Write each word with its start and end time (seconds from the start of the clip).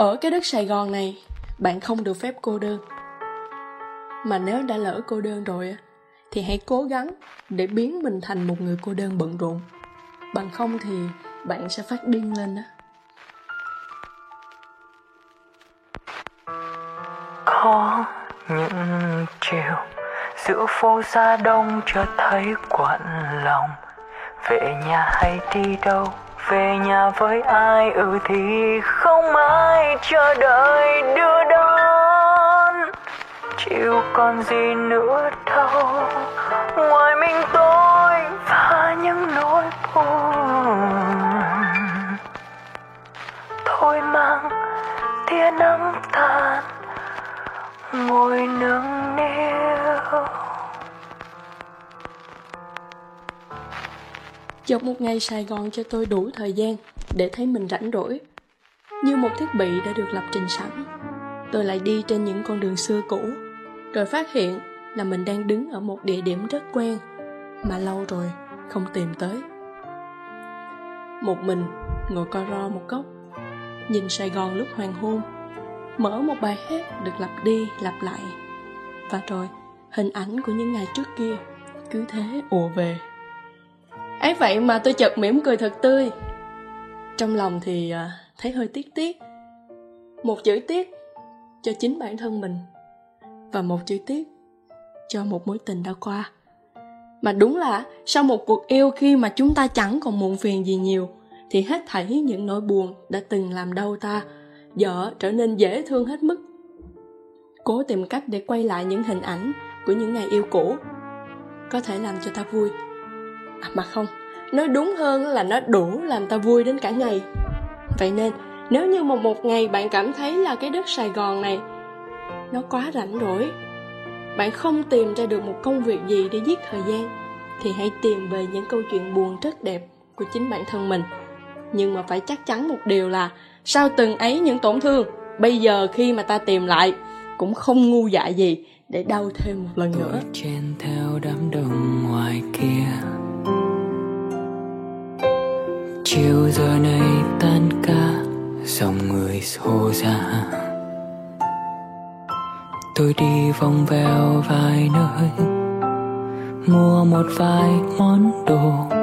ở 0.00 0.16
cái 0.16 0.30
đất 0.30 0.46
sài 0.46 0.66
gòn 0.66 0.92
này, 0.92 1.18
bạn 1.58 1.80
không 1.80 2.04
được 2.04 2.14
phép 2.14 2.34
cô 2.42 2.58
đơn. 2.58 2.78
Mà 4.24 4.38
nếu 4.38 4.62
đã 4.62 4.76
lỡ 4.76 5.00
cô 5.06 5.20
đơn 5.20 5.44
rồi 5.44 5.76
thì 6.30 6.42
hãy 6.42 6.60
cố 6.66 6.82
gắng 6.82 7.10
để 7.48 7.66
biến 7.66 8.02
mình 8.02 8.20
thành 8.22 8.46
một 8.46 8.60
người 8.60 8.76
cô 8.82 8.94
đơn 8.94 9.18
bận 9.18 9.36
rộn. 9.38 9.60
Bằng 10.34 10.50
không 10.50 10.78
thì 10.78 10.98
bạn 11.44 11.68
sẽ 11.68 11.82
phát 11.82 12.04
điên 12.06 12.36
lên 12.38 12.56
đó 12.56 12.62
có 17.44 18.04
những 18.48 19.26
chiều 19.40 19.74
giữa 20.46 20.66
phố 20.68 21.02
xa 21.02 21.36
đông 21.36 21.80
chợt 21.86 22.06
thấy 22.16 22.54
quặn 22.68 23.00
lòng. 23.44 23.70
Về 24.48 24.74
nhà 24.86 25.08
hay 25.12 25.40
đi 25.54 25.76
đâu? 25.84 26.12
Về 26.48 26.78
nhà 26.78 27.10
với 27.10 27.40
ai 27.42 27.92
ừ 27.92 28.18
thì 28.24 28.80
không 28.80 29.36
ai 29.36 29.96
chờ 30.02 30.34
đợi 30.34 31.02
đưa 31.16 31.44
đón. 31.44 32.74
Chịu 33.56 34.02
còn 34.12 34.42
gì 34.42 34.74
nữa 34.74 35.30
đâu, 35.46 36.02
ngoài 36.76 37.16
mình 37.16 37.36
tôi 37.52 38.14
và 38.48 38.96
những 39.02 39.26
nỗi 39.34 39.64
buồn. 39.94 40.56
Thôi 43.64 44.00
mang 44.00 44.48
tia 45.26 45.50
nắng 45.50 46.02
tàn 46.12 46.62
ngồi 47.92 48.46
nâng 48.60 49.16
niu. 49.16 50.39
Dọc 54.66 54.82
một 54.82 55.00
ngày 55.00 55.20
Sài 55.20 55.44
Gòn 55.44 55.70
cho 55.70 55.82
tôi 55.90 56.06
đủ 56.06 56.30
thời 56.34 56.52
gian 56.52 56.76
để 57.16 57.30
thấy 57.32 57.46
mình 57.46 57.68
rảnh 57.68 57.90
rỗi. 57.92 58.20
Như 59.04 59.16
một 59.16 59.28
thiết 59.38 59.54
bị 59.58 59.80
đã 59.86 59.92
được 59.92 60.08
lập 60.10 60.24
trình 60.32 60.48
sẵn, 60.48 60.84
tôi 61.52 61.64
lại 61.64 61.80
đi 61.84 62.02
trên 62.06 62.24
những 62.24 62.42
con 62.46 62.60
đường 62.60 62.76
xưa 62.76 63.00
cũ, 63.08 63.20
rồi 63.92 64.06
phát 64.06 64.32
hiện 64.32 64.60
là 64.96 65.04
mình 65.04 65.24
đang 65.24 65.46
đứng 65.46 65.70
ở 65.70 65.80
một 65.80 66.04
địa 66.04 66.20
điểm 66.20 66.46
rất 66.46 66.62
quen 66.72 66.98
mà 67.68 67.78
lâu 67.78 68.04
rồi 68.08 68.32
không 68.68 68.84
tìm 68.92 69.14
tới. 69.18 69.42
Một 71.22 71.38
mình 71.42 71.64
ngồi 72.10 72.26
co 72.30 72.44
ro 72.50 72.68
một 72.68 72.82
góc, 72.88 73.04
nhìn 73.88 74.08
Sài 74.08 74.30
Gòn 74.30 74.54
lúc 74.54 74.68
hoàng 74.76 74.92
hôn, 74.92 75.20
mở 75.98 76.20
một 76.20 76.34
bài 76.40 76.58
hát 76.68 77.04
được 77.04 77.12
lặp 77.18 77.44
đi 77.44 77.68
lặp 77.82 77.94
lại. 78.02 78.20
Và 79.10 79.20
rồi, 79.26 79.48
hình 79.90 80.10
ảnh 80.10 80.40
của 80.40 80.52
những 80.52 80.72
ngày 80.72 80.86
trước 80.94 81.08
kia 81.18 81.36
cứ 81.90 82.04
thế 82.08 82.42
ùa 82.50 82.68
về 82.68 82.98
ấy 84.20 84.34
vậy 84.34 84.60
mà 84.60 84.78
tôi 84.78 84.92
chợt 84.92 85.18
mỉm 85.18 85.40
cười 85.44 85.56
thật 85.56 85.72
tươi. 85.82 86.10
Trong 87.16 87.34
lòng 87.34 87.60
thì 87.62 87.90
à, 87.90 88.10
thấy 88.38 88.52
hơi 88.52 88.68
tiếc 88.68 88.94
tiếc. 88.94 89.18
Một 90.22 90.44
chữ 90.44 90.60
tiếc 90.68 90.90
cho 91.62 91.72
chính 91.78 91.98
bản 91.98 92.16
thân 92.16 92.40
mình 92.40 92.56
và 93.52 93.62
một 93.62 93.78
chữ 93.86 93.98
tiếc 94.06 94.28
cho 95.08 95.24
một 95.24 95.46
mối 95.46 95.58
tình 95.58 95.82
đã 95.82 95.92
qua. 96.00 96.30
Mà 97.22 97.32
đúng 97.32 97.56
là 97.56 97.84
sau 98.06 98.22
một 98.22 98.46
cuộc 98.46 98.66
yêu 98.66 98.90
khi 98.90 99.16
mà 99.16 99.28
chúng 99.28 99.54
ta 99.54 99.66
chẳng 99.66 100.00
còn 100.00 100.18
muộn 100.18 100.36
phiền 100.36 100.66
gì 100.66 100.76
nhiều, 100.76 101.08
thì 101.50 101.62
hết 101.62 101.82
thảy 101.86 102.06
những 102.06 102.46
nỗi 102.46 102.60
buồn 102.60 102.94
đã 103.08 103.20
từng 103.28 103.52
làm 103.52 103.74
đau 103.74 103.96
ta, 103.96 104.22
dở 104.76 105.10
trở 105.18 105.32
nên 105.32 105.56
dễ 105.56 105.82
thương 105.82 106.06
hết 106.06 106.22
mức. 106.22 106.40
Cố 107.64 107.82
tìm 107.82 108.06
cách 108.06 108.24
để 108.26 108.44
quay 108.46 108.64
lại 108.64 108.84
những 108.84 109.02
hình 109.02 109.22
ảnh 109.22 109.52
của 109.86 109.92
những 109.92 110.14
ngày 110.14 110.26
yêu 110.30 110.44
cũ, 110.50 110.74
có 111.70 111.80
thể 111.80 111.98
làm 111.98 112.14
cho 112.24 112.30
ta 112.34 112.44
vui 112.50 112.70
à, 113.60 113.68
mà 113.74 113.82
không 113.82 114.06
nói 114.52 114.68
đúng 114.68 114.94
hơn 114.98 115.26
là 115.26 115.42
nó 115.42 115.60
đủ 115.60 116.02
làm 116.02 116.26
ta 116.26 116.36
vui 116.36 116.64
đến 116.64 116.78
cả 116.78 116.90
ngày. 116.90 117.22
Vậy 117.98 118.10
nên 118.10 118.32
nếu 118.70 118.86
như 118.86 119.02
một 119.02 119.16
một 119.16 119.44
ngày 119.44 119.68
bạn 119.68 119.88
cảm 119.88 120.12
thấy 120.12 120.32
là 120.32 120.54
cái 120.54 120.70
đất 120.70 120.88
sài 120.88 121.08
gòn 121.08 121.42
này 121.42 121.58
nó 122.52 122.62
quá 122.70 122.90
rảnh 122.94 123.18
rỗi 123.20 123.50
bạn 124.36 124.50
không 124.50 124.82
tìm 124.82 125.14
ra 125.14 125.26
được 125.26 125.44
một 125.44 125.54
công 125.62 125.80
việc 125.80 126.00
gì 126.08 126.28
để 126.32 126.40
giết 126.46 126.58
thời 126.70 126.80
gian 126.86 127.08
thì 127.62 127.72
hãy 127.72 127.90
tìm 128.02 128.28
về 128.30 128.46
những 128.52 128.64
câu 128.68 128.82
chuyện 128.90 129.14
buồn 129.14 129.36
rất 129.42 129.64
đẹp 129.64 129.86
của 130.16 130.24
chính 130.32 130.50
bản 130.50 130.64
thân 130.70 130.88
mình. 130.88 131.02
Nhưng 131.72 131.94
mà 131.94 132.02
phải 132.02 132.20
chắc 132.20 132.46
chắn 132.46 132.68
một 132.68 132.78
điều 132.84 133.08
là 133.08 133.30
sau 133.64 133.88
từng 133.96 134.16
ấy 134.16 134.40
những 134.40 134.58
tổn 134.58 134.80
thương 134.80 135.06
bây 135.38 135.58
giờ 135.58 135.86
khi 135.92 136.12
mà 136.12 136.22
ta 136.22 136.38
tìm 136.38 136.66
lại 136.66 136.94
cũng 137.38 137.54
không 137.54 137.90
ngu 137.90 138.08
dại 138.08 138.34
gì 138.34 138.64
để 138.90 139.02
đau 139.02 139.30
thêm 139.34 139.62
một 139.62 139.68
lần 139.74 139.92
nữa. 139.92 140.20
Chen 140.32 140.74
theo 140.78 141.18
đám 141.22 141.50
đông 141.50 142.02
ngoài 142.08 142.42
kia. 142.52 142.86
Chiều 146.04 146.48
giờ 146.48 146.78
này 146.82 147.00
tan 147.40 147.68
ca, 147.82 148.24
dòng 148.64 148.98
người 149.08 149.40
xô 149.40 149.90
ra. 149.92 150.44
Tôi 152.94 153.14
đi 153.18 153.52
vòng 153.60 153.86
vèo 153.86 154.42
vài 154.48 154.90
nơi, 154.94 155.48
mua 156.66 157.04
một 157.04 157.26
vài 157.38 157.70
món 157.98 158.44
đồ. 158.46 158.96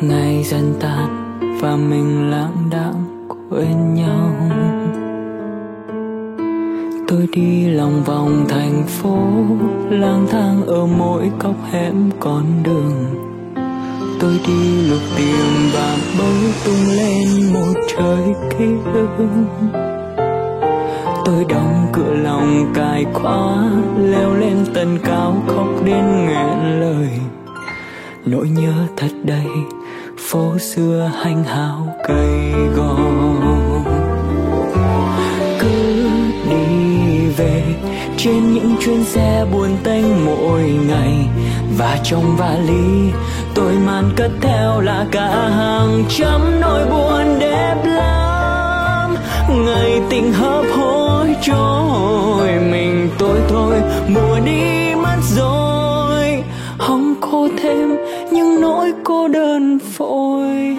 Ngày 0.00 0.42
dần 0.44 0.74
tàn 0.80 1.38
và 1.60 1.76
mình 1.76 2.30
lãng 2.30 2.70
đãng 2.70 3.28
quên 3.50 3.94
nhau 3.94 4.32
tôi 7.16 7.28
đi 7.32 7.66
lòng 7.66 8.02
vòng 8.04 8.46
thành 8.48 8.84
phố, 8.86 9.18
lang 9.90 10.26
thang 10.30 10.66
ở 10.66 10.86
mỗi 10.86 11.30
cốc 11.38 11.54
hẻm 11.70 12.10
con 12.20 12.44
đường. 12.62 12.92
Tôi 14.20 14.40
đi 14.46 14.88
lục 14.90 15.00
tìm 15.16 15.70
và 15.74 15.96
bấu 16.18 16.34
tung 16.64 16.96
lên 16.96 17.52
một 17.52 17.80
trời 17.96 18.22
kia 18.58 19.00
tôi 21.24 21.44
đóng 21.48 21.86
cửa 21.92 22.14
lòng 22.14 22.72
cài 22.74 23.04
khóa, 23.12 23.70
leo 23.98 24.34
lên 24.34 24.66
tầng 24.74 24.98
cao 25.04 25.42
khóc 25.46 25.84
đến 25.84 26.04
nghẹn 26.26 26.80
lời. 26.80 27.08
Nỗi 28.26 28.48
nhớ 28.48 28.72
thật 28.96 29.10
đầy, 29.24 29.48
phố 30.18 30.58
xưa 30.58 31.10
hanh 31.22 31.44
hào 31.44 31.96
cây 32.08 32.52
gò. 32.76 33.25
Trên 38.26 38.54
những 38.54 38.76
chuyến 38.80 39.04
xe 39.04 39.44
buồn 39.52 39.76
tênh 39.84 40.26
mỗi 40.26 40.62
ngày. 40.62 41.28
Và 41.78 41.98
trong 42.04 42.36
vali, 42.36 43.12
tôi 43.54 43.72
mang 43.72 44.10
cất 44.16 44.30
theo 44.40 44.80
là 44.80 45.06
cả 45.10 45.28
hàng 45.30 46.04
trăm 46.08 46.60
nỗi 46.60 46.86
buồn 46.90 47.38
đẹp 47.40 47.76
lắm. 47.84 49.16
Ngày 49.66 50.00
tình 50.10 50.32
hấp 50.32 50.64
hối 50.76 51.36
trôi, 51.42 52.48
mình 52.70 53.08
tôi 53.18 53.38
thôi, 53.48 53.74
mùa 54.08 54.38
đi 54.44 54.94
mất 54.94 55.18
rồi. 55.36 56.44
Hong 56.78 57.14
khô 57.20 57.48
thêm 57.62 57.96
những 58.32 58.60
nỗi 58.60 58.92
cô 59.04 59.28
đơn 59.28 59.78
phôi 59.78 60.76